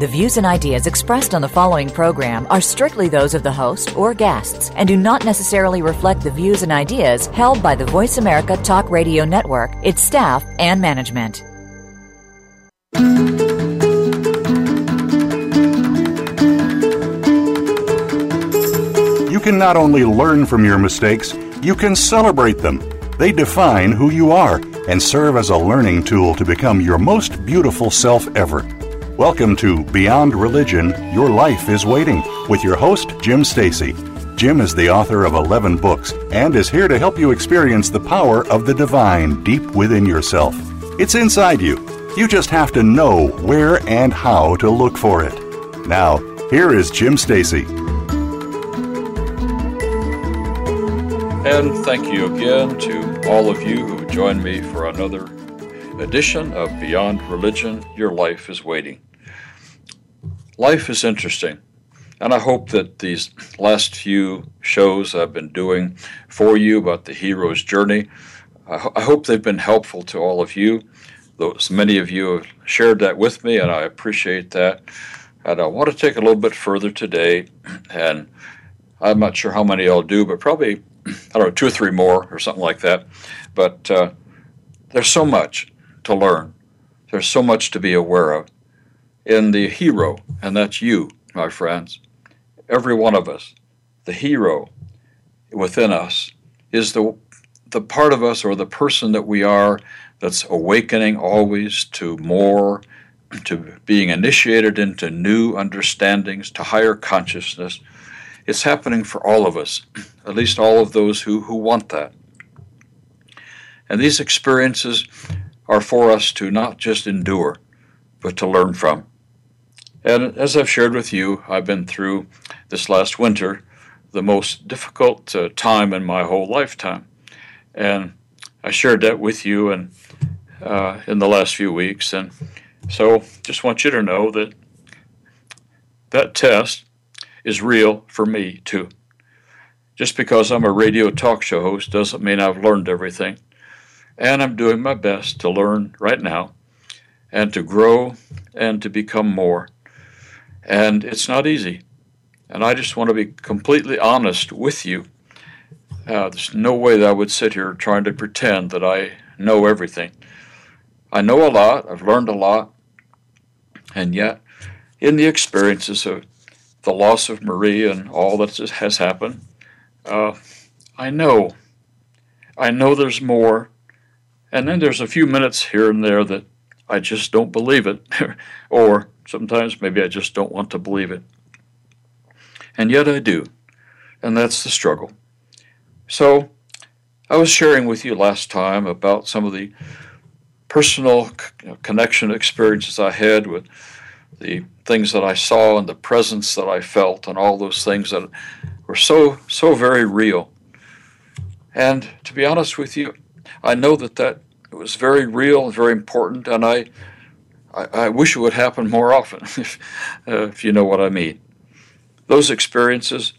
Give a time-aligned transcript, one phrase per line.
[0.00, 3.94] The views and ideas expressed on the following program are strictly those of the host
[3.98, 8.16] or guests and do not necessarily reflect the views and ideas held by the Voice
[8.16, 11.44] America Talk Radio Network, its staff, and management.
[19.30, 22.82] You can not only learn from your mistakes, you can celebrate them.
[23.18, 27.44] They define who you are and serve as a learning tool to become your most
[27.44, 28.66] beautiful self ever.
[29.20, 33.94] Welcome to Beyond Religion Your Life is Waiting with your host, Jim Stacy.
[34.34, 38.00] Jim is the author of 11 books and is here to help you experience the
[38.00, 40.54] power of the divine deep within yourself.
[40.98, 41.86] It's inside you.
[42.16, 45.86] You just have to know where and how to look for it.
[45.86, 46.16] Now,
[46.48, 47.66] here is Jim Stacy.
[51.46, 55.26] And thank you again to all of you who joined me for another
[56.00, 58.98] edition of Beyond Religion Your Life is Waiting.
[60.60, 61.56] Life is interesting,
[62.20, 65.96] and I hope that these last few shows I've been doing
[66.28, 68.10] for you about the hero's journey,
[68.66, 70.82] I, ho- I hope they've been helpful to all of you.
[71.38, 74.82] Those many of you have shared that with me, and I appreciate that.
[75.46, 77.46] And I want to take a little bit further today,
[77.88, 78.28] and
[79.00, 81.90] I'm not sure how many I'll do, but probably I don't know, two or three
[81.90, 83.06] more or something like that.
[83.54, 84.10] But uh,
[84.90, 85.72] there's so much
[86.04, 86.52] to learn.
[87.10, 88.48] There's so much to be aware of.
[89.24, 92.00] In the hero, and that's you, my friends,
[92.68, 93.54] every one of us,
[94.04, 94.70] the hero
[95.52, 96.30] within us
[96.72, 97.14] is the
[97.70, 99.78] the part of us or the person that we are
[100.18, 102.82] that's awakening always to more,
[103.44, 107.80] to being initiated into new understandings, to higher consciousness.
[108.46, 109.82] It's happening for all of us,
[110.26, 112.12] at least all of those who, who want that.
[113.88, 115.06] And these experiences
[115.68, 117.56] are for us to not just endure,
[118.20, 119.06] but to learn from.
[120.02, 122.26] And as I've shared with you, I've been through
[122.68, 123.62] this last winter
[124.12, 127.06] the most difficult uh, time in my whole lifetime.
[127.74, 128.14] And
[128.64, 129.92] I shared that with you and
[130.62, 132.12] uh, in the last few weeks.
[132.12, 132.32] And
[132.88, 134.54] so just want you to know that
[136.10, 136.84] that test
[137.44, 138.88] is real for me too.
[139.94, 143.38] Just because I'm a radio talk show host doesn't mean I've learned everything.
[144.16, 146.52] And I'm doing my best to learn right now
[147.30, 148.14] and to grow
[148.54, 149.68] and to become more.
[150.62, 151.82] And it's not easy.
[152.48, 155.04] And I just want to be completely honest with you.
[156.06, 159.66] Uh, there's no way that I would sit here trying to pretend that I know
[159.66, 160.12] everything.
[161.12, 162.72] I know a lot, I've learned a lot,
[163.94, 164.40] and yet,
[165.00, 166.24] in the experiences of
[166.82, 169.40] the loss of Marie and all that has happened,
[170.04, 170.34] uh,
[170.96, 171.54] I know.
[172.56, 173.70] I know there's more.
[174.52, 176.44] And then there's a few minutes here and there that
[176.88, 178.06] I just don't believe it.
[178.70, 181.22] or sometimes maybe I just don't want to believe it.
[182.76, 183.46] And yet I do.
[184.22, 185.12] And that's the struggle.
[186.08, 186.50] So
[187.28, 189.72] I was sharing with you last time about some of the
[190.66, 191.30] personal
[191.82, 193.66] connection experiences I had with
[194.40, 198.10] the things that I saw and the presence that I felt and all those things
[198.10, 198.28] that
[198.86, 200.50] were so so very real.
[201.74, 203.14] And to be honest with you,
[203.62, 204.40] I know that that
[204.72, 206.86] was very real and very important, and I
[207.74, 209.78] I, I wish it would happen more often, if,
[210.26, 211.40] uh, if you know what I mean.
[212.26, 213.32] Those experiences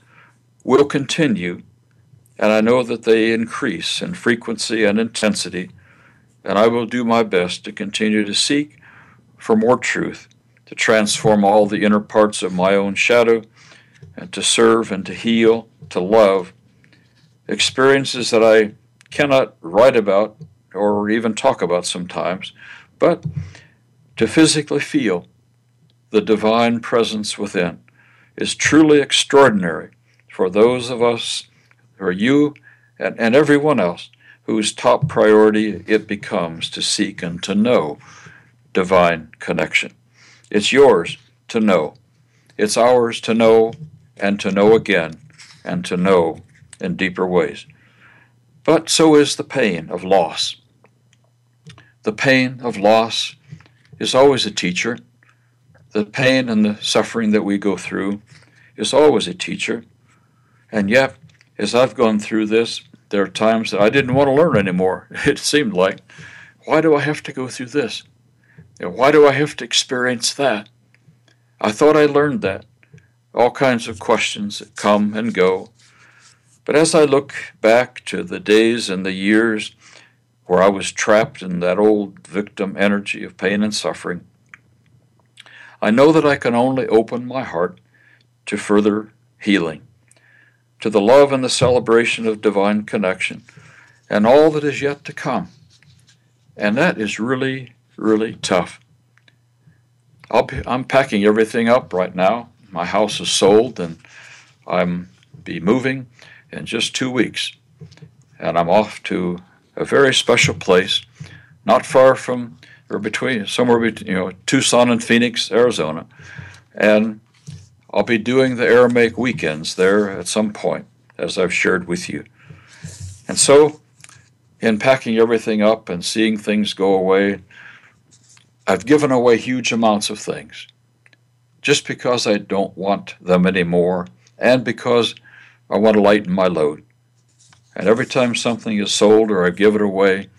[0.63, 1.63] will continue,
[2.37, 5.71] and I know that they increase in frequency and intensity,
[6.43, 8.79] and I will do my best to continue to seek
[9.37, 10.27] for more truth
[10.71, 13.41] to transform all the inner parts of my own shadow,
[14.15, 16.53] and to serve and to heal, to love.
[17.49, 18.73] Experiences that I
[19.09, 20.37] cannot write about
[20.73, 22.53] or even talk about sometimes,
[22.99, 23.21] but
[24.21, 25.25] to physically feel
[26.11, 27.79] the divine presence within
[28.37, 29.89] is truly extraordinary
[30.29, 31.47] for those of us,
[31.99, 32.53] or you
[32.99, 34.11] and, and everyone else,
[34.43, 37.97] whose top priority it becomes to seek and to know
[38.73, 39.91] divine connection.
[40.51, 41.17] It's yours
[41.47, 41.95] to know.
[42.59, 43.73] It's ours to know
[44.17, 45.19] and to know again
[45.65, 46.43] and to know
[46.79, 47.65] in deeper ways.
[48.63, 50.57] But so is the pain of loss.
[52.03, 53.35] The pain of loss
[54.01, 54.97] is always a teacher.
[55.91, 58.23] The pain and the suffering that we go through
[58.75, 59.83] is always a teacher.
[60.71, 61.15] And yet,
[61.59, 65.07] as I've gone through this, there are times that I didn't want to learn anymore.
[65.27, 65.99] It seemed like
[66.65, 68.03] why do I have to go through this?
[68.79, 70.69] Why do I have to experience that?
[71.59, 72.65] I thought I learned that.
[73.35, 75.69] All kinds of questions that come and go.
[76.65, 79.75] But as I look back to the days and the years
[80.45, 84.25] where I was trapped in that old victim energy of pain and suffering,
[85.81, 87.79] I know that I can only open my heart
[88.45, 89.81] to further healing,
[90.79, 93.43] to the love and the celebration of divine connection,
[94.09, 95.49] and all that is yet to come.
[96.55, 98.79] And that is really, really tough.
[100.29, 102.49] i am packing everything up right now.
[102.69, 103.97] My house is sold, and
[104.67, 105.09] I'm
[105.43, 106.07] be moving
[106.51, 107.53] in just two weeks.
[108.39, 109.39] And I'm off to
[109.81, 111.01] a very special place,
[111.65, 112.57] not far from
[112.89, 116.05] or between somewhere between you know Tucson and Phoenix, Arizona,
[116.75, 117.19] and
[117.91, 120.85] I'll be doing the Aramaic weekends there at some point,
[121.17, 122.23] as I've shared with you.
[123.27, 123.81] And so,
[124.59, 127.41] in packing everything up and seeing things go away,
[128.67, 130.67] I've given away huge amounts of things
[131.61, 134.07] just because I don't want them anymore
[134.37, 135.15] and because
[135.69, 136.83] I want to lighten my load.
[137.75, 140.29] And every time something is sold or I give it away,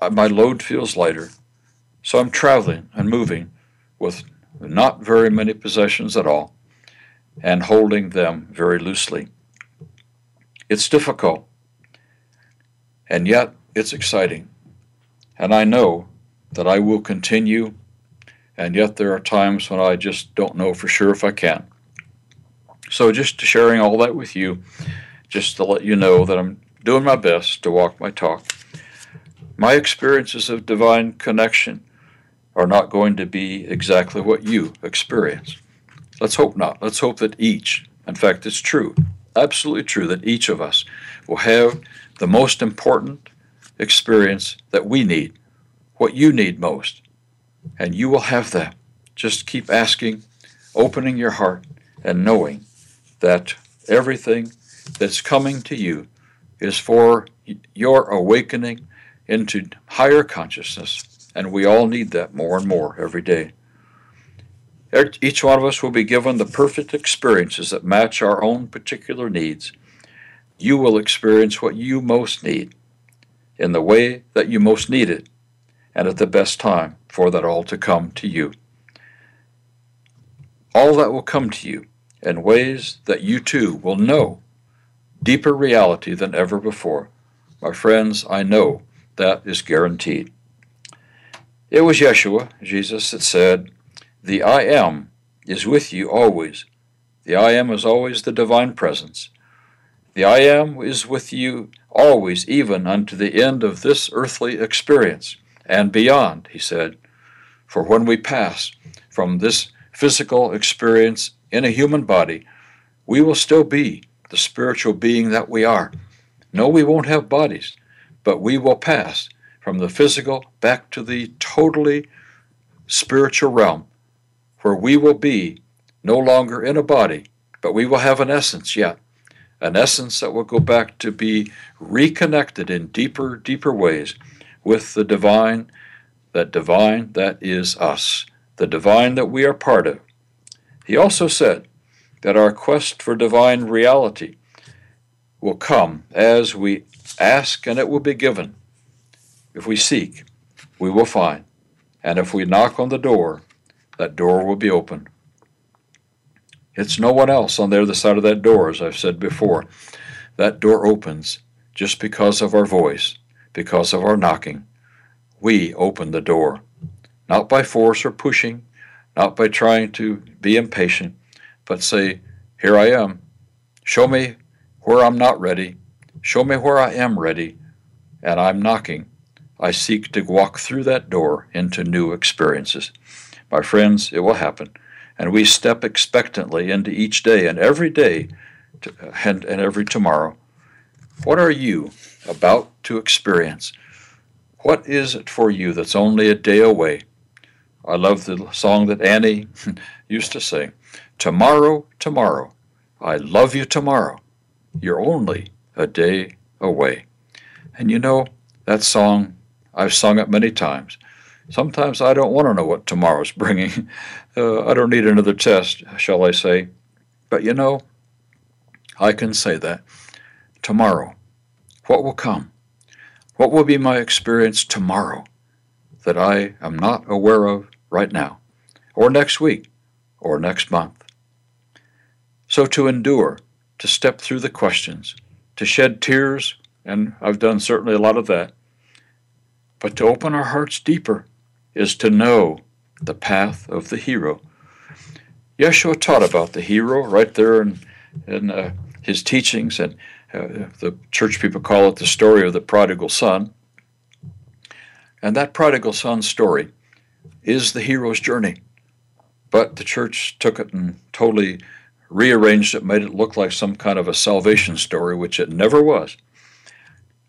[0.00, 1.30] uh, my load feels lighter.
[2.02, 3.50] So I'm traveling and moving
[3.98, 4.22] with
[4.60, 6.54] not very many possessions at all
[7.42, 9.28] and holding them very loosely.
[10.68, 11.46] It's difficult,
[13.08, 14.48] and yet it's exciting.
[15.38, 16.08] And I know
[16.52, 17.74] that I will continue,
[18.56, 21.66] and yet there are times when I just don't know for sure if I can.
[22.90, 24.62] So, just sharing all that with you,
[25.34, 28.44] just to let you know that I'm doing my best to walk my talk.
[29.56, 31.82] My experiences of divine connection
[32.54, 35.56] are not going to be exactly what you experience.
[36.20, 36.80] Let's hope not.
[36.80, 38.94] Let's hope that each, in fact, it's true,
[39.34, 40.84] absolutely true, that each of us
[41.26, 41.80] will have
[42.20, 43.28] the most important
[43.80, 45.32] experience that we need,
[45.96, 47.02] what you need most.
[47.76, 48.76] And you will have that.
[49.16, 50.22] Just keep asking,
[50.76, 51.64] opening your heart,
[52.04, 52.66] and knowing
[53.18, 53.54] that
[53.88, 54.52] everything
[54.98, 56.08] that's coming to you
[56.60, 57.26] is for
[57.74, 58.86] your awakening
[59.26, 61.28] into higher consciousness.
[61.34, 63.52] And we all need that more and more every day.
[65.20, 69.28] Each one of us will be given the perfect experiences that match our own particular
[69.28, 69.72] needs.
[70.58, 72.76] You will experience what you most need
[73.58, 75.28] in the way that you most need it
[75.96, 78.52] and at the best time for that all to come to you.
[80.72, 81.86] All that will come to you
[82.22, 84.43] in ways that you too will know
[85.24, 87.08] deeper reality than ever before.
[87.60, 88.82] My friends, I know
[89.16, 90.32] that is guaranteed.
[91.70, 93.70] It was Yeshua, Jesus, that said,
[94.22, 95.10] the I Am
[95.46, 96.66] is with you always.
[97.24, 99.30] The I Am is always the divine presence.
[100.14, 105.36] The I Am is with you always, even unto the end of this earthly experience
[105.66, 106.96] and beyond, he said.
[107.66, 108.72] For when we pass
[109.10, 112.46] from this physical experience in a human body,
[113.06, 114.04] we will still be
[114.34, 115.92] the spiritual being that we are.
[116.52, 117.76] No, we won't have bodies,
[118.24, 119.28] but we will pass
[119.60, 122.08] from the physical back to the totally
[122.88, 123.86] spiritual realm
[124.62, 125.62] where we will be
[126.02, 127.26] no longer in a body,
[127.60, 128.98] but we will have an essence yet,
[129.60, 134.16] an essence that will go back to be reconnected in deeper, deeper ways
[134.64, 135.70] with the divine,
[136.32, 138.26] that divine that is us,
[138.56, 140.00] the divine that we are part of.
[140.84, 141.68] He also said
[142.24, 144.36] that our quest for divine reality
[145.42, 146.82] will come as we
[147.20, 148.54] ask and it will be given.
[149.52, 150.24] If we seek,
[150.78, 151.44] we will find.
[152.02, 153.42] And if we knock on the door,
[153.98, 155.06] that door will be open.
[156.74, 159.66] It's no one else on the other side of that door, as I've said before.
[160.38, 161.40] That door opens
[161.74, 163.18] just because of our voice,
[163.52, 164.66] because of our knocking.
[165.40, 166.62] We open the door,
[167.28, 168.64] not by force or pushing,
[169.14, 171.16] not by trying to be impatient,
[171.64, 172.20] but say,
[172.60, 173.22] Here I am.
[173.84, 174.36] Show me
[174.80, 175.76] where I'm not ready.
[176.20, 177.58] Show me where I am ready,
[178.22, 179.10] and I'm knocking.
[179.60, 182.92] I seek to walk through that door into new experiences.
[183.50, 184.70] My friends, it will happen.
[185.18, 188.28] And we step expectantly into each day and every day
[188.80, 188.92] to,
[189.24, 190.36] and, and every tomorrow.
[191.22, 191.92] What are you
[192.28, 193.72] about to experience?
[194.60, 197.02] What is it for you that's only a day away?
[197.86, 199.46] I love the song that Annie
[200.08, 200.72] used to sing
[201.18, 202.52] Tomorrow, tomorrow,
[203.00, 204.18] I love you tomorrow.
[204.80, 207.06] You're only a day away.
[207.78, 208.26] And you know,
[208.64, 209.36] that song,
[209.74, 210.98] I've sung it many times.
[211.50, 213.88] Sometimes I don't want to know what tomorrow's bringing.
[214.36, 216.68] Uh, I don't need another test, shall I say.
[217.28, 217.80] But you know,
[218.98, 219.82] I can say that.
[220.62, 221.14] Tomorrow,
[221.86, 222.50] what will come?
[223.36, 225.24] What will be my experience tomorrow?
[226.04, 228.38] that I am not aware of right now,
[228.94, 229.70] or next week,
[230.20, 231.03] or next month.
[232.54, 233.40] So to endure,
[233.80, 235.16] to step through the questions,
[235.56, 238.52] to shed tears, and I've done certainly a lot of that,
[239.80, 241.26] but to open our hearts deeper
[241.74, 242.60] is to know
[243.02, 244.40] the path of the hero.
[245.58, 247.80] Yeshua taught about the hero right there in,
[248.28, 249.96] in uh, his teachings, and
[250.32, 253.52] uh, the church people call it the story of the prodigal son.
[255.20, 256.68] And that prodigal son story
[257.42, 258.58] is the hero's journey.
[259.50, 261.58] But the church took it and totally
[262.14, 265.82] rearranged it, made it look like some kind of a salvation story, which it never
[265.82, 266.16] was.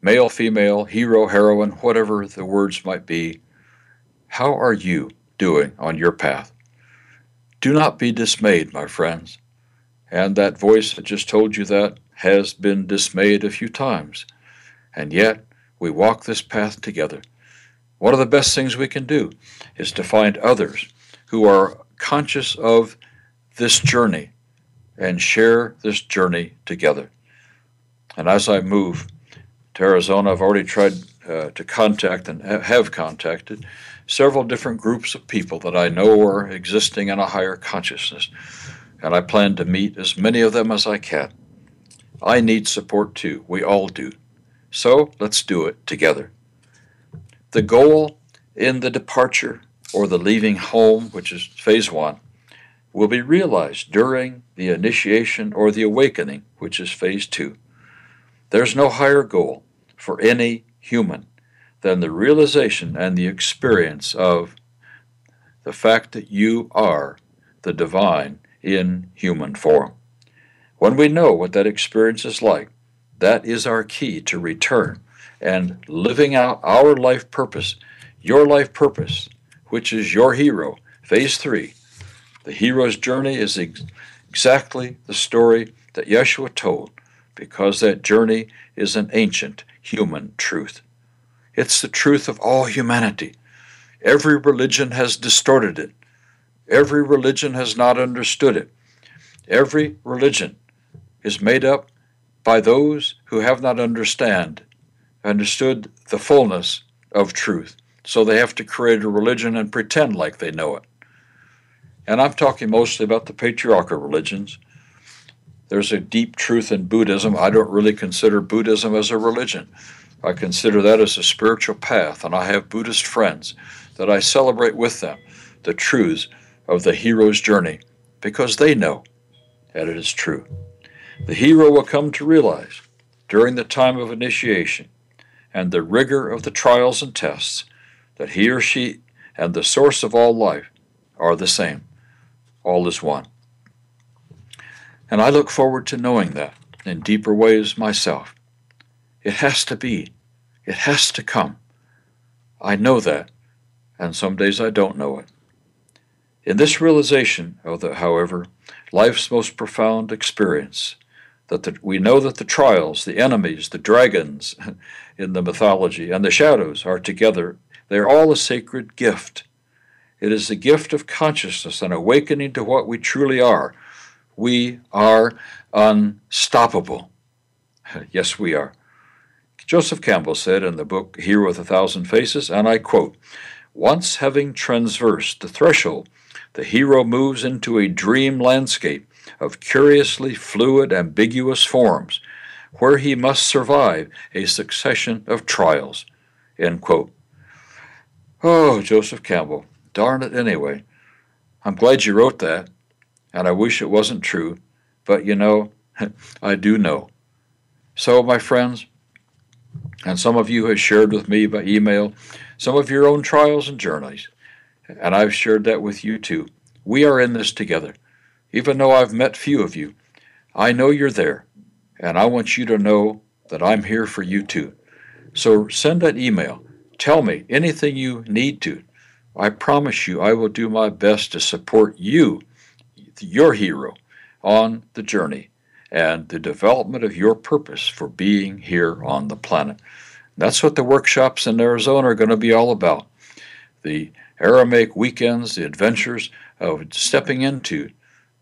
[0.00, 3.40] male, female, hero, heroine, whatever the words might be,
[4.28, 6.53] how are you doing on your path?
[7.64, 9.38] Do not be dismayed, my friends.
[10.10, 14.26] And that voice that just told you that has been dismayed a few times.
[14.94, 15.46] And yet,
[15.78, 17.22] we walk this path together.
[17.96, 19.30] One of the best things we can do
[19.78, 20.92] is to find others
[21.28, 22.98] who are conscious of
[23.56, 24.32] this journey
[24.98, 27.08] and share this journey together.
[28.14, 29.06] And as I move
[29.72, 30.92] to Arizona, I've already tried
[31.26, 33.64] uh, to contact and have contacted
[34.06, 38.28] several different groups of people that I know are existing in a higher consciousness,
[39.02, 41.32] and I plan to meet as many of them as I can.
[42.22, 43.44] I need support too.
[43.48, 44.12] We all do.
[44.70, 46.32] So let's do it together.
[47.50, 48.18] The goal
[48.56, 52.18] in the departure or the leaving home, which is phase one,
[52.92, 57.56] will be realized during the initiation or the awakening, which is phase two.
[58.50, 59.64] There's no higher goal
[59.96, 61.26] for any human
[61.84, 64.56] than the realization and the experience of
[65.64, 67.18] the fact that you are
[67.60, 69.92] the divine in human form.
[70.78, 72.70] When we know what that experience is like,
[73.18, 75.00] that is our key to return
[75.42, 77.76] and living out our life purpose,
[78.22, 79.28] your life purpose,
[79.66, 80.78] which is your hero.
[81.02, 81.74] Phase three.
[82.44, 83.84] The hero's journey is ex-
[84.30, 86.92] exactly the story that Yeshua told
[87.34, 90.80] because that journey is an ancient human truth.
[91.56, 93.34] It's the truth of all humanity.
[94.02, 95.92] Every religion has distorted it.
[96.68, 98.70] Every religion has not understood it.
[99.48, 100.56] Every religion
[101.22, 101.90] is made up
[102.42, 104.62] by those who have not understand
[105.24, 107.76] understood the fullness of truth.
[108.04, 110.84] So they have to create a religion and pretend like they know it.
[112.06, 114.58] And I'm talking mostly about the patriarchal religions.
[115.68, 117.34] There's a deep truth in Buddhism.
[117.36, 119.68] I don't really consider Buddhism as a religion.
[120.24, 123.54] I consider that as a spiritual path, and I have Buddhist friends
[123.96, 125.18] that I celebrate with them
[125.64, 126.28] the truths
[126.66, 127.80] of the hero's journey
[128.20, 129.04] because they know
[129.74, 130.46] that it is true.
[131.26, 132.80] The hero will come to realize
[133.28, 134.88] during the time of initiation
[135.52, 137.64] and the rigor of the trials and tests
[138.16, 139.00] that he or she
[139.36, 140.70] and the source of all life
[141.18, 141.84] are the same.
[142.62, 143.26] All is one.
[145.10, 146.54] And I look forward to knowing that
[146.86, 148.34] in deeper ways myself.
[149.22, 150.13] It has to be.
[150.66, 151.58] It has to come.
[152.60, 153.30] I know that,
[153.98, 155.26] and some days I don't know it.
[156.44, 158.46] In this realization however,
[158.92, 160.96] life's most profound experience,
[161.48, 164.54] that the, we know that the trials, the enemies, the dragons
[165.18, 167.56] in the mythology, and the shadows are together.
[167.88, 169.44] They are all a sacred gift.
[170.20, 173.74] It is the gift of consciousness and awakening to what we truly are.
[174.36, 175.32] We are
[175.72, 177.10] unstoppable.
[178.10, 178.72] yes, we are.
[179.66, 183.16] Joseph Campbell said in the book Hero with a Thousand Faces, and I quote,
[183.72, 186.08] Once having transversed the threshold,
[186.52, 192.20] the hero moves into a dream landscape of curiously fluid, ambiguous forms,
[192.74, 196.06] where he must survive a succession of trials.
[196.58, 197.10] End quote.
[198.42, 200.84] Oh, Joseph Campbell, darn it anyway.
[201.64, 202.68] I'm glad you wrote that,
[203.32, 204.58] and I wish it wasn't true,
[205.04, 205.72] but you know,
[206.42, 207.08] I do know.
[207.94, 208.86] So, my friends,
[210.04, 212.12] and some of you have shared with me by email
[212.58, 214.28] some of your own trials and journeys,
[214.88, 216.46] and I've shared that with you too.
[216.84, 217.94] We are in this together.
[218.52, 219.94] Even though I've met few of you,
[220.54, 221.46] I know you're there,
[221.98, 224.74] and I want you to know that I'm here for you too.
[225.32, 226.64] So send that email.
[226.98, 228.84] Tell me anything you need to.
[229.36, 232.40] I promise you I will do my best to support you,
[233.18, 233.94] your hero,
[234.42, 235.50] on the journey
[235.94, 239.78] and the development of your purpose for being here on the planet.
[240.36, 243.06] That's what the workshops in Arizona are going to be all about.
[243.82, 247.90] The Aramaic weekends, the adventures of stepping into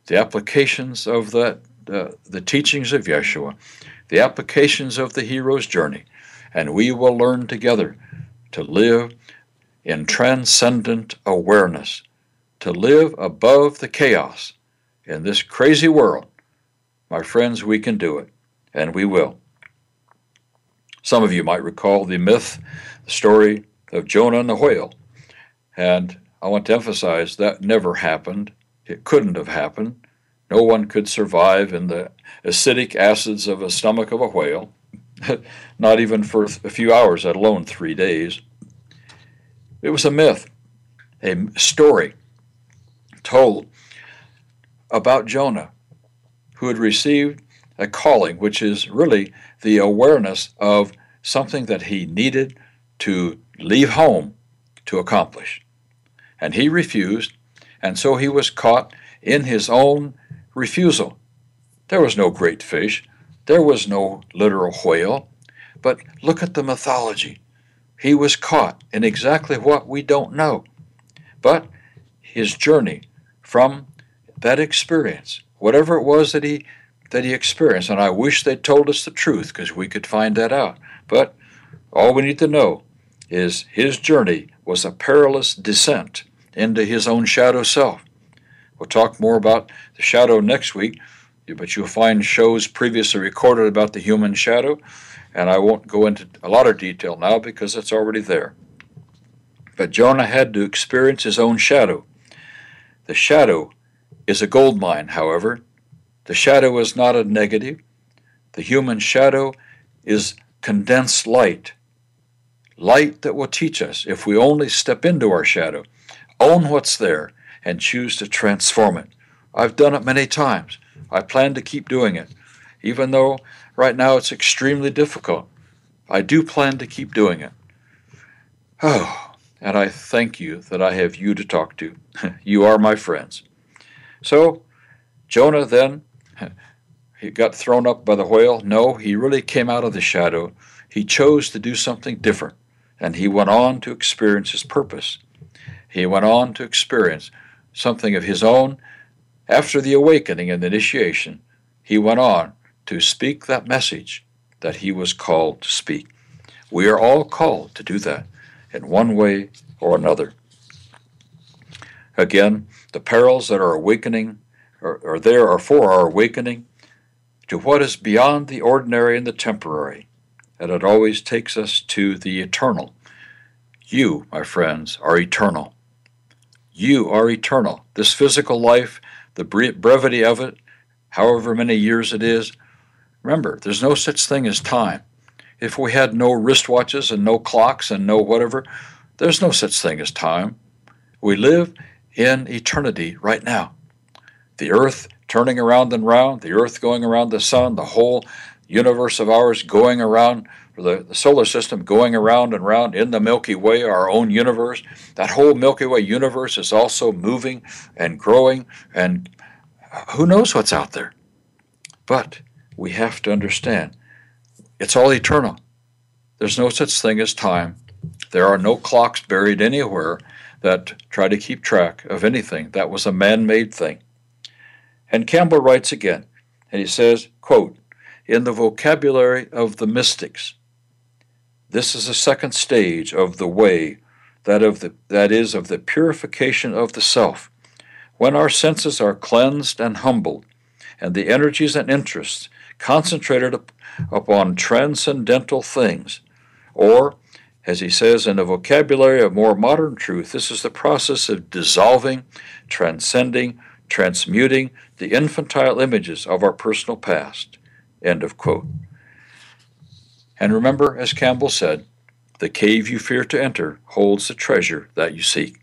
[0.06, 3.54] the applications of the, the, the teachings of Yeshua,
[4.08, 6.04] the applications of the hero's journey,
[6.54, 7.98] and we will learn together
[8.52, 9.14] to live
[9.84, 12.02] in transcendent awareness,
[12.60, 14.54] to live above the chaos
[15.04, 16.26] in this crazy world.
[17.12, 18.30] My friends, we can do it,
[18.72, 19.38] and we will.
[21.02, 22.58] Some of you might recall the myth,
[23.04, 24.94] the story of Jonah and the whale.
[25.76, 28.52] And I want to emphasize that never happened.
[28.86, 30.06] It couldn't have happened.
[30.50, 32.12] No one could survive in the
[32.46, 34.72] acidic acids of a stomach of a whale,
[35.78, 38.40] not even for a few hours, let alone three days.
[39.82, 40.48] It was a myth,
[41.22, 42.14] a story
[43.22, 43.66] told
[44.90, 45.72] about Jonah,
[46.62, 47.42] who had received
[47.76, 52.56] a calling, which is really the awareness of something that he needed
[53.00, 54.32] to leave home
[54.86, 55.60] to accomplish.
[56.40, 57.32] And he refused,
[57.82, 60.14] and so he was caught in his own
[60.54, 61.18] refusal.
[61.88, 63.02] There was no great fish,
[63.46, 65.30] there was no literal whale,
[65.80, 67.40] but look at the mythology.
[68.00, 70.62] He was caught in exactly what we don't know.
[71.40, 71.66] But
[72.20, 73.02] his journey
[73.40, 73.88] from
[74.38, 76.66] that experience, whatever it was that he
[77.10, 80.34] that he experienced, and I wish they'd told us the truth because we could find
[80.34, 80.78] that out.
[81.06, 81.36] But
[81.92, 82.82] all we need to know
[83.30, 88.02] is his journey was a perilous descent into his own shadow self.
[88.76, 90.98] We'll talk more about the shadow next week,
[91.46, 94.78] but you'll find shows previously recorded about the human shadow,
[95.32, 98.54] and I won't go into a lot of detail now because it's already there.
[99.76, 102.04] But Jonah had to experience his own shadow.
[103.04, 103.70] The shadow
[104.26, 105.60] is a gold mine, however.
[106.24, 107.80] The shadow is not a negative.
[108.52, 109.52] The human shadow
[110.04, 111.72] is condensed light.
[112.76, 115.84] Light that will teach us if we only step into our shadow,
[116.40, 117.30] own what's there,
[117.64, 119.08] and choose to transform it.
[119.54, 120.78] I've done it many times.
[121.10, 122.28] I plan to keep doing it.
[122.82, 123.38] Even though
[123.76, 125.48] right now it's extremely difficult,
[126.08, 127.52] I do plan to keep doing it.
[128.82, 131.94] Oh, and I thank you that I have you to talk to.
[132.44, 133.42] you are my friends.
[134.22, 134.62] So,
[135.28, 136.02] Jonah then
[137.20, 138.60] he got thrown up by the whale.
[138.60, 140.52] No, he really came out of the shadow.
[140.88, 142.56] He chose to do something different,
[142.98, 145.18] and he went on to experience his purpose.
[145.88, 147.30] He went on to experience
[147.72, 148.78] something of his own.
[149.48, 151.40] After the awakening and initiation,
[151.82, 152.54] he went on
[152.86, 154.24] to speak that message
[154.60, 156.08] that he was called to speak.
[156.70, 158.26] We are all called to do that
[158.72, 160.32] in one way or another.
[162.16, 164.38] Again, the perils that are awakening
[164.82, 166.66] are, are there are for our awakening
[167.48, 170.08] to what is beyond the ordinary and the temporary,
[170.58, 172.94] and it always takes us to the eternal.
[173.86, 175.74] You, my friends, are eternal.
[176.72, 177.84] You are eternal.
[177.94, 179.00] This physical life,
[179.34, 180.56] the brevity of it,
[181.10, 182.52] however many years it is,
[183.22, 185.02] remember, there's no such thing as time.
[185.60, 188.64] If we had no wristwatches and no clocks and no whatever,
[189.18, 190.56] there's no such thing as time.
[191.20, 191.74] We live
[192.14, 193.74] in eternity right now.
[194.58, 198.22] The earth turning around and round, the Earth going around the sun, the whole
[198.68, 200.46] universe of ours going around,
[200.76, 204.82] the, the solar system going around and round in the Milky Way, our own universe.
[205.14, 207.62] That whole Milky Way universe is also moving
[207.96, 209.30] and growing, and
[210.10, 211.14] who knows what's out there.
[212.04, 212.42] But
[212.76, 213.96] we have to understand
[214.78, 215.56] it's all eternal.
[216.36, 217.76] There's no such thing as time.
[218.32, 220.18] There are no clocks buried anywhere
[220.62, 222.70] that try to keep track of anything.
[222.70, 223.98] That was a man made thing.
[225.10, 226.26] And Campbell writes again,
[226.70, 227.76] and he says, quote,
[228.26, 230.54] In the vocabulary of the mystics,
[231.68, 233.98] this is a second stage of the way,
[234.44, 237.50] that, of the, that is, of the purification of the self.
[238.16, 240.46] When our senses are cleansed and humbled,
[241.00, 242.48] and the energies and interests
[242.78, 243.58] concentrated
[244.10, 246.20] upon transcendental things,
[246.74, 247.16] or,
[247.66, 251.50] as he says in the vocabulary of more modern truth, this is the process of
[251.50, 252.24] dissolving,
[252.68, 257.58] transcending, transmuting the infantile images of our personal past.
[258.02, 258.66] End of quote.
[260.40, 261.86] And remember, as Campbell said,
[262.40, 265.60] the cave you fear to enter holds the treasure that you seek.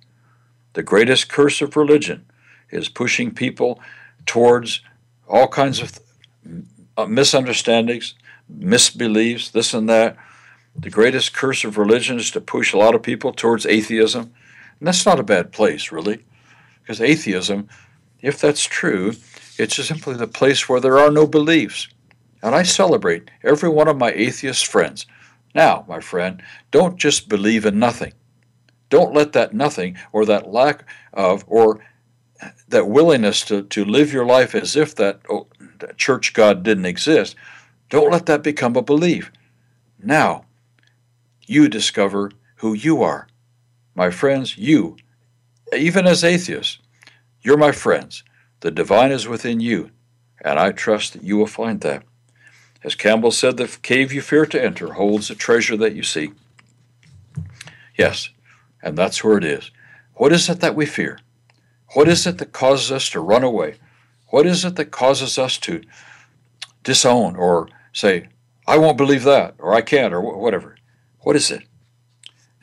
[0.74, 2.26] The greatest curse of religion
[2.72, 3.82] is pushing people
[4.26, 4.82] towards
[5.28, 6.00] all kinds of
[6.96, 8.14] uh, misunderstandings,
[8.50, 10.16] misbeliefs, this and that.
[10.82, 14.34] The greatest curse of religion is to push a lot of people towards atheism.
[14.80, 16.24] And that's not a bad place, really,
[16.82, 17.68] because atheism
[18.22, 19.14] if that's true,
[19.58, 21.90] It's simply the place where there are no beliefs.
[22.42, 25.06] And I celebrate every one of my atheist friends.
[25.54, 28.14] Now, my friend, don't just believe in nothing.
[28.90, 31.84] Don't let that nothing or that lack of or
[32.70, 35.48] that willingness to, to live your life as if that, oh,
[35.80, 37.36] that church God didn't exist,
[37.90, 39.30] don't let that become a belief.
[40.02, 40.46] Now,
[41.50, 43.28] you discover who you are.
[43.96, 44.98] My friends, you,
[45.76, 46.78] even as atheists,
[47.42, 48.24] you're my friends.
[48.60, 49.90] The divine is within you,
[50.42, 52.04] and I trust that you will find that.
[52.84, 56.34] As Campbell said, the cave you fear to enter holds the treasure that you seek.
[57.98, 58.30] Yes,
[58.84, 59.72] and that's where it is.
[60.14, 61.18] What is it that we fear?
[61.96, 63.80] What is it that causes us to run away?
[64.28, 65.82] What is it that causes us to
[66.84, 68.30] disown or say,
[68.68, 70.76] I won't believe that, or I can't, or whatever?
[71.22, 71.64] What is it?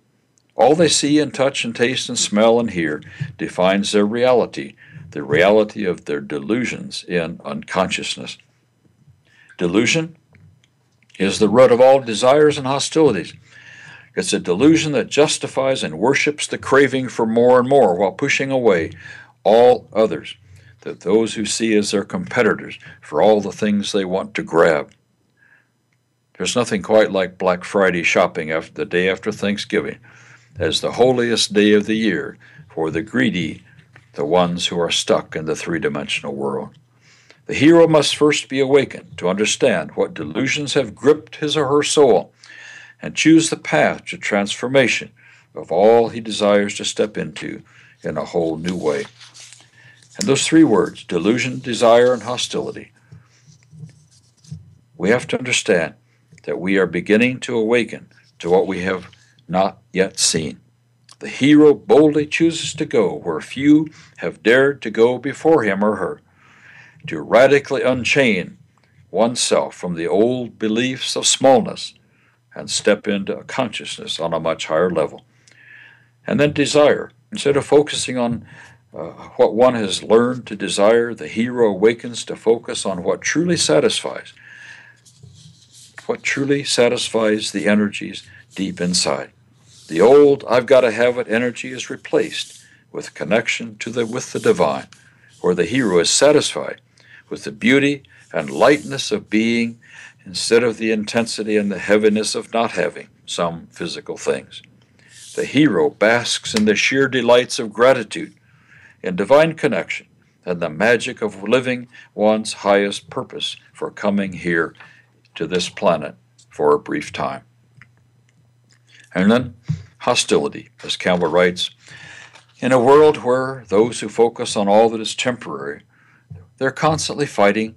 [0.57, 3.01] All they see and touch and taste and smell and hear
[3.37, 4.75] defines their reality,
[5.11, 8.37] the reality of their delusions in unconsciousness.
[9.59, 10.15] Delusion
[11.19, 13.33] is the root of all desires and hostilities.
[14.15, 18.51] It's a delusion that justifies and worships the craving for more and more while pushing
[18.51, 18.91] away
[19.43, 20.37] all others,
[20.81, 24.93] that those who see as their competitors for all the things they want to grab.
[26.37, 29.99] There's nothing quite like Black Friday shopping after the day after Thanksgiving
[30.57, 32.37] as the holiest day of the year
[32.73, 33.65] for the greedy,
[34.13, 36.69] the ones who are stuck in the three dimensional world.
[37.49, 41.81] The hero must first be awakened to understand what delusions have gripped his or her
[41.81, 42.31] soul
[43.01, 45.09] and choose the path to transformation
[45.55, 47.63] of all he desires to step into
[48.03, 49.05] in a whole new way.
[50.19, 52.91] And those three words delusion, desire, and hostility
[54.95, 55.95] we have to understand
[56.43, 59.09] that we are beginning to awaken to what we have
[59.47, 60.59] not yet seen.
[61.17, 63.87] The hero boldly chooses to go where few
[64.17, 66.21] have dared to go before him or her,
[67.07, 68.57] to radically unchain
[69.11, 71.93] oneself from the old beliefs of smallness
[72.55, 75.25] and step into a consciousness on a much higher level.
[76.27, 77.11] And then desire.
[77.31, 78.45] Instead of focusing on
[78.93, 83.57] uh, what one has learned to desire, the hero awakens to focus on what truly
[83.57, 84.33] satisfies,
[86.05, 88.23] what truly satisfies the energies
[88.55, 89.31] deep inside.
[89.87, 94.33] The old I've got to have it energy is replaced with connection to the with
[94.33, 94.87] the divine,
[95.41, 96.81] where the hero is satisfied
[97.29, 98.03] with the beauty
[98.33, 99.79] and lightness of being
[100.25, 104.61] instead of the intensity and the heaviness of not having some physical things.
[105.35, 108.33] The hero basks in the sheer delights of gratitude,
[109.01, 110.07] in divine connection,
[110.45, 114.75] and the magic of living one's highest purpose for coming here
[115.35, 116.15] to this planet
[116.49, 117.43] for a brief time.
[119.13, 119.55] And then
[119.99, 121.71] hostility, as Campbell writes.
[122.59, 125.83] In a world where those who focus on all that is temporary,
[126.59, 127.75] they're constantly fighting,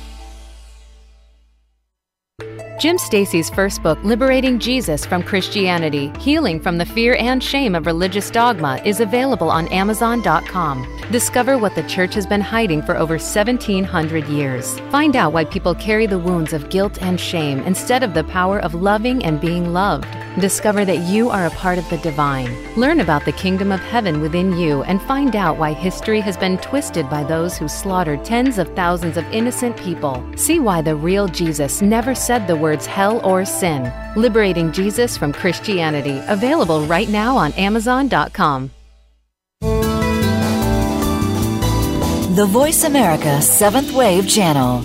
[2.80, 7.84] Jim Stacy's first book, Liberating Jesus from Christianity Healing from the Fear and Shame of
[7.84, 10.88] Religious Dogma, is available on Amazon.com.
[11.10, 14.80] Discover what the church has been hiding for over 1,700 years.
[14.90, 18.60] Find out why people carry the wounds of guilt and shame instead of the power
[18.60, 20.08] of loving and being loved.
[20.38, 22.56] Discover that you are a part of the divine.
[22.76, 26.56] Learn about the kingdom of heaven within you and find out why history has been
[26.58, 30.24] twisted by those who slaughtered tens of thousands of innocent people.
[30.36, 33.92] See why the real Jesus never said the words hell or sin.
[34.14, 36.22] Liberating Jesus from Christianity.
[36.28, 38.70] Available right now on Amazon.com.
[42.36, 44.82] The Voice America Seventh Wave Channel.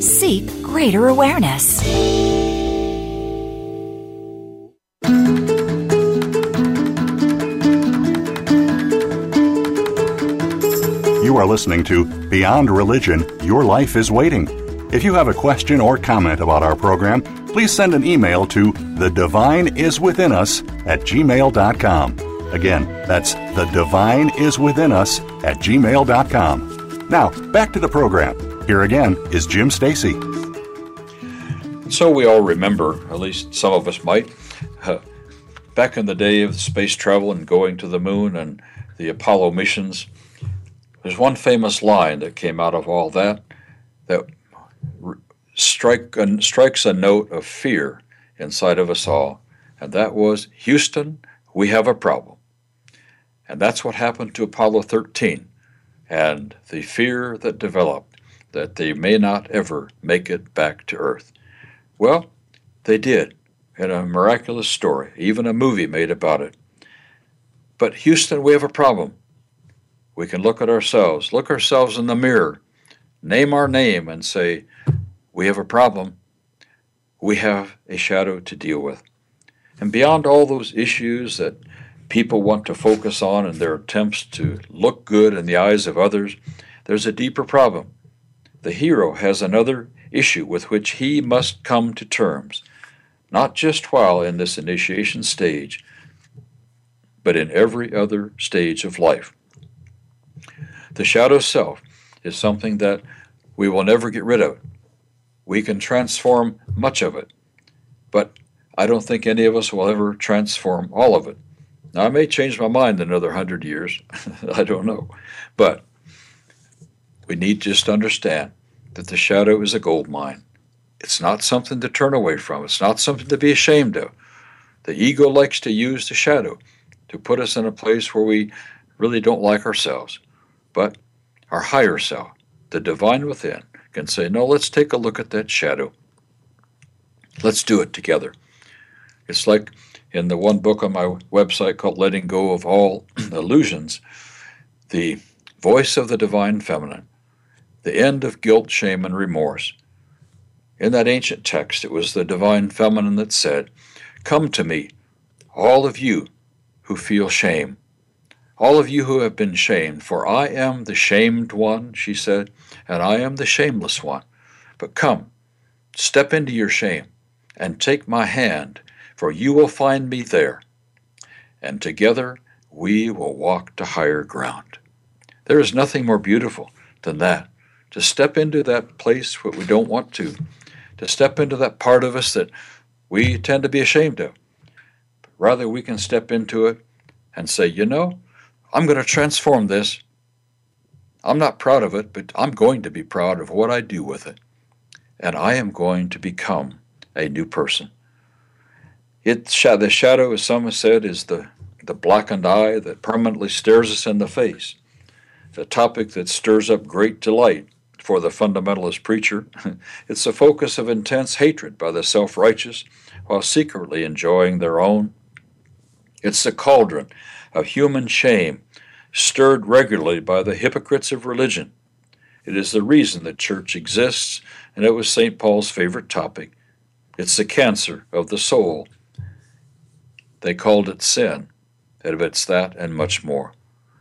[0.00, 1.84] Seek greater awareness.
[11.22, 14.65] You are listening to Beyond Religion Your Life is Waiting.
[14.96, 18.72] If you have a question or comment about our program, please send an email to
[18.72, 22.18] the divine is within us at gmail.com.
[22.54, 27.08] Again, that's the divine is within us at gmail.com.
[27.10, 28.66] Now, back to the program.
[28.66, 30.12] Here again is Jim Stacy.
[31.90, 34.34] So we all remember, at least some of us might,
[34.84, 35.00] uh,
[35.74, 38.62] back in the day of space travel and going to the moon and
[38.96, 40.06] the Apollo missions,
[41.02, 43.42] there's one famous line that came out of all that
[44.06, 44.24] that
[45.54, 48.00] strike, strikes a note of fear
[48.38, 49.42] inside of us all,
[49.80, 51.18] and that was Houston,
[51.54, 52.36] we have a problem.
[53.48, 55.48] And that's what happened to Apollo 13
[56.08, 58.20] and the fear that developed
[58.52, 61.32] that they may not ever make it back to Earth.
[61.98, 62.26] Well,
[62.84, 63.34] they did
[63.78, 66.56] in a miraculous story, even a movie made about it.
[67.78, 69.14] But Houston, we have a problem.
[70.14, 72.62] We can look at ourselves, look ourselves in the mirror,
[73.26, 74.64] name our name, and say,
[75.32, 76.18] We have a problem.
[77.20, 79.02] We have a shadow to deal with.
[79.80, 81.56] And beyond all those issues that
[82.08, 85.98] people want to focus on in their attempts to look good in the eyes of
[85.98, 86.36] others,
[86.84, 87.92] there's a deeper problem.
[88.62, 92.62] The hero has another issue with which he must come to terms,
[93.30, 95.84] not just while in this initiation stage,
[97.22, 99.34] but in every other stage of life.
[100.94, 101.82] The shadow self
[102.22, 103.02] is something that
[103.56, 104.52] we will never get rid of.
[104.52, 104.62] It.
[105.44, 107.32] We can transform much of it,
[108.10, 108.32] but
[108.76, 111.38] I don't think any of us will ever transform all of it.
[111.94, 114.00] Now, I may change my mind in another hundred years.
[114.52, 115.08] I don't know.
[115.56, 115.84] But
[117.26, 118.52] we need just to understand
[118.94, 120.42] that the shadow is a gold mine.
[121.00, 124.10] It's not something to turn away from, it's not something to be ashamed of.
[124.84, 126.58] The ego likes to use the shadow
[127.08, 128.52] to put us in a place where we
[128.98, 130.18] really don't like ourselves.
[130.72, 130.98] But
[131.50, 132.30] our higher self,
[132.70, 133.62] the divine within,
[133.92, 135.92] can say, No, let's take a look at that shadow.
[137.42, 138.32] Let's do it together.
[139.28, 139.70] It's like
[140.12, 144.00] in the one book on my website called Letting Go of All Illusions,
[144.90, 145.18] the
[145.60, 147.08] voice of the divine feminine,
[147.82, 149.72] the end of guilt, shame, and remorse.
[150.78, 153.70] In that ancient text, it was the divine feminine that said,
[154.24, 154.90] Come to me,
[155.54, 156.26] all of you
[156.82, 157.78] who feel shame,
[158.58, 162.50] all of you who have been shamed, for I am the shamed one, she said,
[162.88, 164.22] and I am the shameless one.
[164.78, 165.30] But come,
[165.94, 167.06] step into your shame,
[167.56, 168.80] and take my hand
[169.16, 170.60] for you will find me there,
[171.62, 172.36] and together
[172.70, 174.78] we will walk to higher ground.
[175.46, 176.70] There is nothing more beautiful
[177.02, 177.48] than that,
[177.92, 180.34] to step into that place where we don't want to,
[180.98, 182.50] to step into that part of us that
[183.08, 184.34] we tend to be ashamed of.
[185.22, 186.84] But rather, we can step into it
[187.34, 188.18] and say, you know,
[188.72, 190.00] I'm going to transform this.
[191.24, 194.02] I'm not proud of it, but I'm going to be proud of what I do
[194.02, 194.38] with it.
[195.18, 196.78] And I am going to become
[197.14, 197.90] a new person.
[199.24, 201.48] It, the shadow, as some have said, is the,
[201.82, 204.76] the blackened eye that permanently stares us in the face.
[205.56, 207.66] A topic that stirs up great delight
[207.98, 209.46] for the fundamentalist preacher.
[210.08, 212.84] it's a focus of intense hatred by the self righteous
[213.24, 215.14] while secretly enjoying their own.
[216.22, 217.08] It's the cauldron
[217.56, 218.60] of human shame
[219.12, 221.72] stirred regularly by the hypocrites of religion.
[222.44, 224.42] It is the reason the church exists,
[224.76, 225.38] and it was St.
[225.38, 226.52] Paul's favorite topic.
[227.16, 228.86] It's the cancer of the soul
[230.42, 231.48] they called it sin.
[232.04, 233.52] It admits that and much more.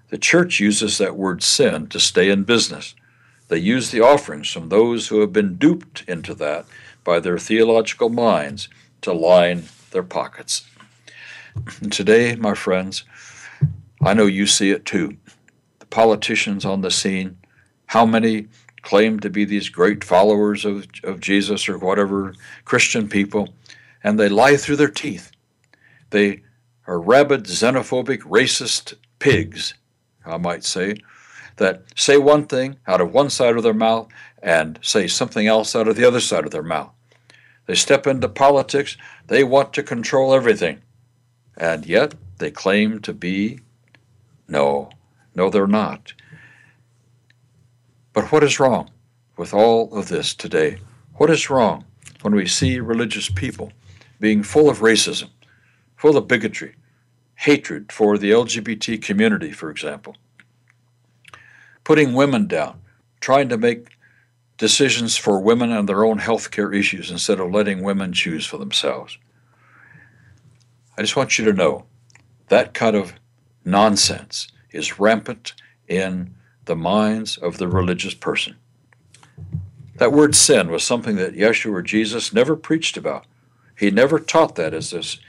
[0.09, 2.93] The church uses that word sin to stay in business.
[3.47, 6.65] They use the offerings from those who have been duped into that
[7.03, 8.67] by their theological minds
[9.01, 10.67] to line their pockets.
[11.81, 13.05] And today, my friends,
[14.05, 15.17] I know you see it too.
[15.79, 17.37] The politicians on the scene,
[17.87, 18.47] how many
[18.83, 22.35] claim to be these great followers of, of Jesus or whatever,
[22.65, 23.53] Christian people,
[24.03, 25.31] and they lie through their teeth.
[26.11, 26.43] They
[26.85, 29.73] are rabid, xenophobic, racist pigs,
[30.23, 30.97] I might say,
[31.57, 34.07] that say one thing out of one side of their mouth
[34.43, 36.91] and say something else out of the other side of their mouth.
[37.65, 40.81] They step into politics, they want to control everything.
[41.57, 43.61] And yet they claim to be.
[44.47, 44.89] No,
[45.33, 46.13] no, they're not.
[48.13, 48.91] But what is wrong
[49.37, 50.77] with all of this today?
[51.15, 51.85] What is wrong
[52.21, 53.71] when we see religious people
[54.19, 55.29] being full of racism,
[55.95, 56.75] full of bigotry,
[57.35, 60.15] hatred for the LGBT community, for example.
[61.83, 62.81] Putting women down,
[63.19, 63.89] trying to make
[64.57, 68.57] decisions for women and their own health care issues instead of letting women choose for
[68.57, 69.17] themselves.
[70.97, 71.85] I just want you to know
[72.47, 73.13] that kind of
[73.65, 75.53] nonsense is rampant
[75.87, 76.35] in
[76.65, 78.55] the minds of the religious person.
[79.97, 83.25] That word sin was something that Yeshua or Jesus never preached about.
[83.77, 85.19] He never taught that as this,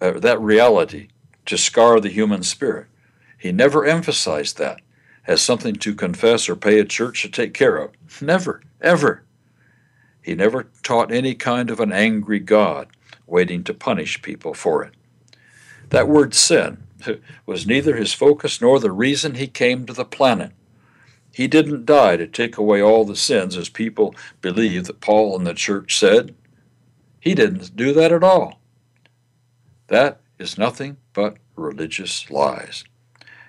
[0.00, 1.08] uh, that reality
[1.46, 2.86] to scar the human spirit.
[3.38, 4.80] He never emphasized that
[5.26, 7.92] as something to confess or pay a church to take care of.
[8.20, 9.22] Never, ever.
[10.22, 12.88] He never taught any kind of an angry God
[13.26, 14.92] waiting to punish people for it.
[15.88, 16.82] That word sin
[17.46, 20.52] was neither his focus nor the reason he came to the planet.
[21.32, 25.46] He didn't die to take away all the sins as people believe that Paul and
[25.46, 26.34] the church said.
[27.20, 28.60] He didn't do that at all.
[29.86, 32.84] That is nothing but religious lies.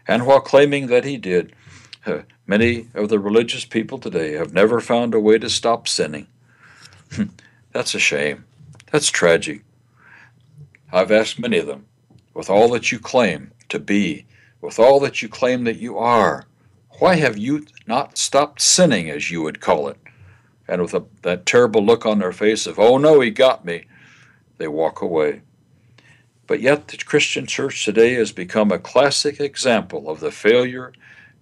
[0.07, 1.53] And while claiming that he did,
[2.45, 6.27] many of the religious people today have never found a way to stop sinning.
[7.13, 7.25] Hmm,
[7.71, 8.45] that's a shame.
[8.91, 9.63] That's tragic.
[10.91, 11.85] I've asked many of them,
[12.33, 14.25] with all that you claim to be,
[14.61, 16.45] with all that you claim that you are,
[16.99, 19.97] why have you not stopped sinning, as you would call it?
[20.67, 23.85] And with a, that terrible look on their face of, oh no, he got me,
[24.57, 25.41] they walk away.
[26.47, 30.93] But yet, the Christian church today has become a classic example of the failure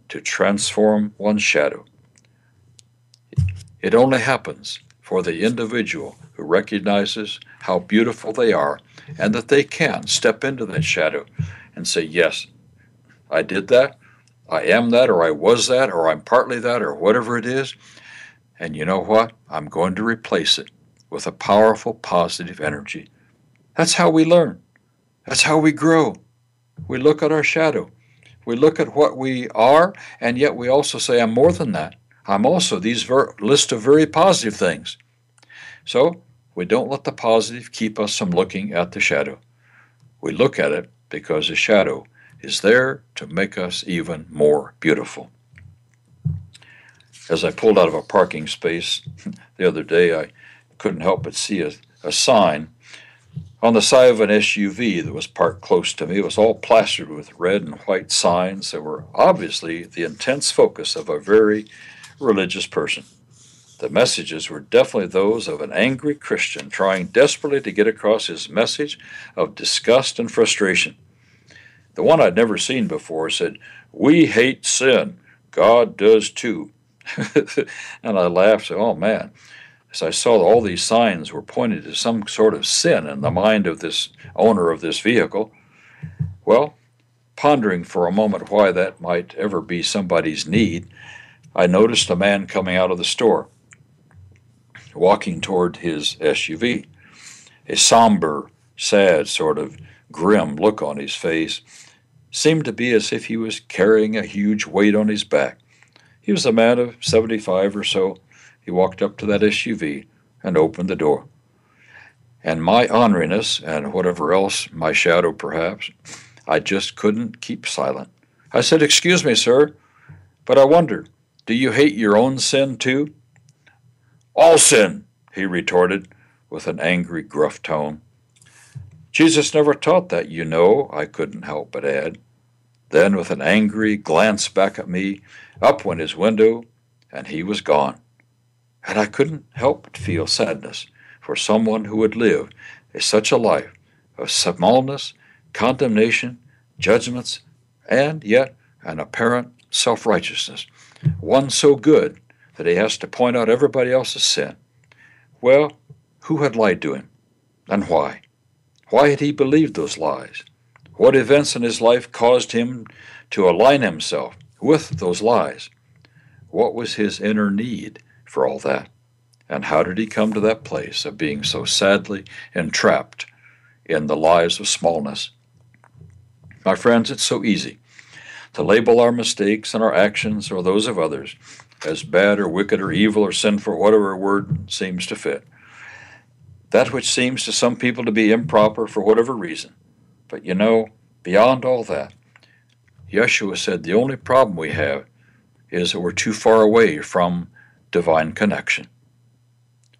[0.09, 1.85] to transform one's shadow.
[3.81, 8.79] It only happens for the individual who recognizes how beautiful they are
[9.17, 11.25] and that they can step into that shadow
[11.75, 12.47] and say, Yes,
[13.29, 13.97] I did that,
[14.49, 17.75] I am that, or I was that, or I'm partly that, or whatever it is.
[18.59, 19.33] And you know what?
[19.49, 20.69] I'm going to replace it
[21.09, 23.09] with a powerful, positive energy.
[23.75, 24.61] That's how we learn.
[25.25, 26.15] That's how we grow.
[26.87, 27.91] We look at our shadow.
[28.45, 31.95] We look at what we are, and yet we also say, I'm more than that.
[32.25, 34.97] I'm also these ver- list of very positive things.
[35.85, 36.23] So
[36.59, 39.39] we don't let the positive keep us from looking at the shadow.
[40.19, 42.05] We look at it because the shadow
[42.41, 45.31] is there to make us even more beautiful.
[47.29, 49.01] As I pulled out of a parking space
[49.55, 50.31] the other day, I
[50.77, 51.71] couldn't help but see a,
[52.03, 52.67] a sign
[53.63, 56.17] on the side of an SUV that was parked close to me.
[56.17, 60.97] It was all plastered with red and white signs that were obviously the intense focus
[60.97, 61.67] of a very
[62.19, 63.05] religious person.
[63.79, 68.49] The messages were definitely those of an angry Christian trying desperately to get across his
[68.49, 68.99] message
[69.37, 70.97] of disgust and frustration.
[71.95, 73.57] The one I'd never seen before said,
[73.93, 75.17] We hate sin.
[75.51, 76.71] God does too.
[78.03, 79.31] and I laughed, said, Oh man.
[79.93, 83.31] As I saw all these signs were pointing to some sort of sin in the
[83.31, 85.51] mind of this owner of this vehicle,
[86.45, 86.75] well,
[87.37, 90.89] pondering for a moment why that might ever be somebody's need,
[91.55, 93.47] I noticed a man coming out of the store,
[94.99, 96.85] walking toward his SUV.
[97.67, 99.77] A somber, sad, sort of
[100.11, 101.61] grim look on his face
[102.31, 105.57] seemed to be as if he was carrying a huge weight on his back.
[106.19, 108.17] He was a man of 75 or so.
[108.61, 110.05] He walked up to that SUV
[110.43, 111.25] and opened the door.
[112.43, 115.89] And my orneriness, and whatever else, my shadow perhaps,
[116.47, 118.09] I just couldn't keep silent.
[118.51, 119.73] I said, Excuse me, sir,
[120.45, 121.05] but I wonder,
[121.45, 123.13] do you hate your own sin too?
[124.41, 126.07] All sin, he retorted
[126.49, 127.99] with an angry, gruff tone.
[129.11, 132.19] Jesus never taught that, you know, I couldn't help but add.
[132.87, 135.19] Then, with an angry glance back at me,
[135.61, 136.63] up went his window,
[137.11, 137.99] and he was gone.
[138.87, 140.87] And I couldn't help but feel sadness
[141.19, 142.47] for someone who would live
[142.97, 143.73] such a life
[144.17, 145.13] of smallness,
[145.51, 146.39] condemnation,
[146.79, 147.41] judgments,
[147.89, 150.65] and yet an apparent self righteousness.
[151.19, 152.21] One so good
[152.59, 154.53] that he has to point out everybody else's sin.
[155.39, 155.71] Well,
[156.23, 157.09] who had lied to him,
[157.69, 158.23] and why?
[158.89, 160.43] Why had he believed those lies?
[160.95, 162.85] What events in his life caused him
[163.29, 165.69] to align himself with those lies?
[166.49, 168.89] What was his inner need for all that?
[169.47, 173.25] And how did he come to that place of being so sadly entrapped
[173.85, 175.29] in the lies of smallness?
[176.65, 177.79] My friends, it's so easy
[178.51, 181.37] to label our mistakes and our actions or those of others
[181.85, 185.43] as bad or wicked or evil or sinful, whatever word seems to fit
[186.71, 189.73] that which seems to some people to be improper for whatever reason.
[190.27, 190.89] But you know,
[191.23, 192.13] beyond all that,
[193.11, 195.05] Yeshua said the only problem we have
[195.71, 197.49] is that we're too far away from
[197.91, 198.87] divine connection.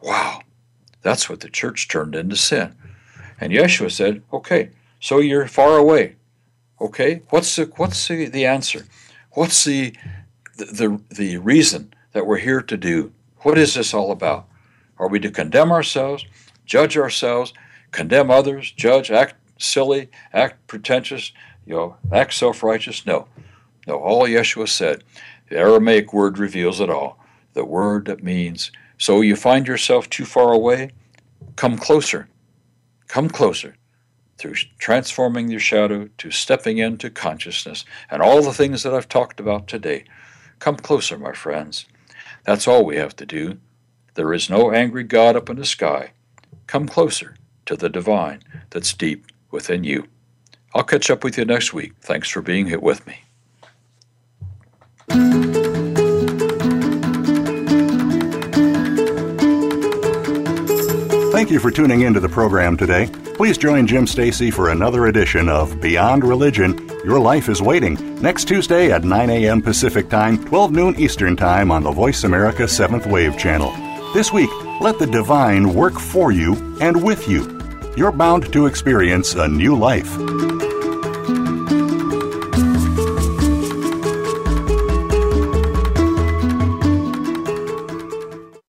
[0.02, 0.42] Wow,
[1.02, 2.76] that's what the church turned into sin.
[3.40, 6.16] And Yeshua said, okay, so you're far away.
[6.80, 8.86] Okay, what's the, what's the, the answer?
[9.32, 9.96] What's the,
[10.66, 13.12] the, the, reason that we're here to do?
[13.40, 14.48] What is this all about?
[14.98, 16.26] Are we to condemn ourselves?
[16.70, 17.52] judge ourselves,
[17.92, 21.34] condemn others, judge, act silly, act pretentious,
[21.66, 23.06] you know, act self-righteous.
[23.06, 23.28] No,
[23.88, 23.96] no.
[23.96, 25.04] All Yeshua said,
[25.50, 27.20] the Aramaic word reveals it all.
[27.54, 30.92] The word that means, so you find yourself too far away,
[31.56, 32.30] come closer,
[33.08, 33.76] come closer.
[34.38, 39.40] through transforming your shadow to stepping into consciousness and all the things that I've talked
[39.42, 40.06] about today.
[40.60, 41.86] Come closer, my friends.
[42.44, 43.60] That's all we have to do.
[44.16, 46.12] There is no angry God up in the sky.
[46.68, 47.36] Come closer
[47.66, 50.08] to the divine that's deep within you.
[50.74, 51.94] I'll catch up with you next week.
[52.02, 53.24] Thanks for being here with me.
[61.40, 63.08] Thank you for tuning into the program today.
[63.36, 68.50] Please join Jim Stacy for another edition of Beyond Religion Your Life is Waiting next
[68.50, 69.62] Tuesday at 9 a.m.
[69.62, 73.72] Pacific Time, 12 noon Eastern Time on the Voice America 7th Wave channel.
[74.14, 74.50] This week,
[74.82, 77.58] let the divine work for you and with you.
[77.96, 80.14] You're bound to experience a new life.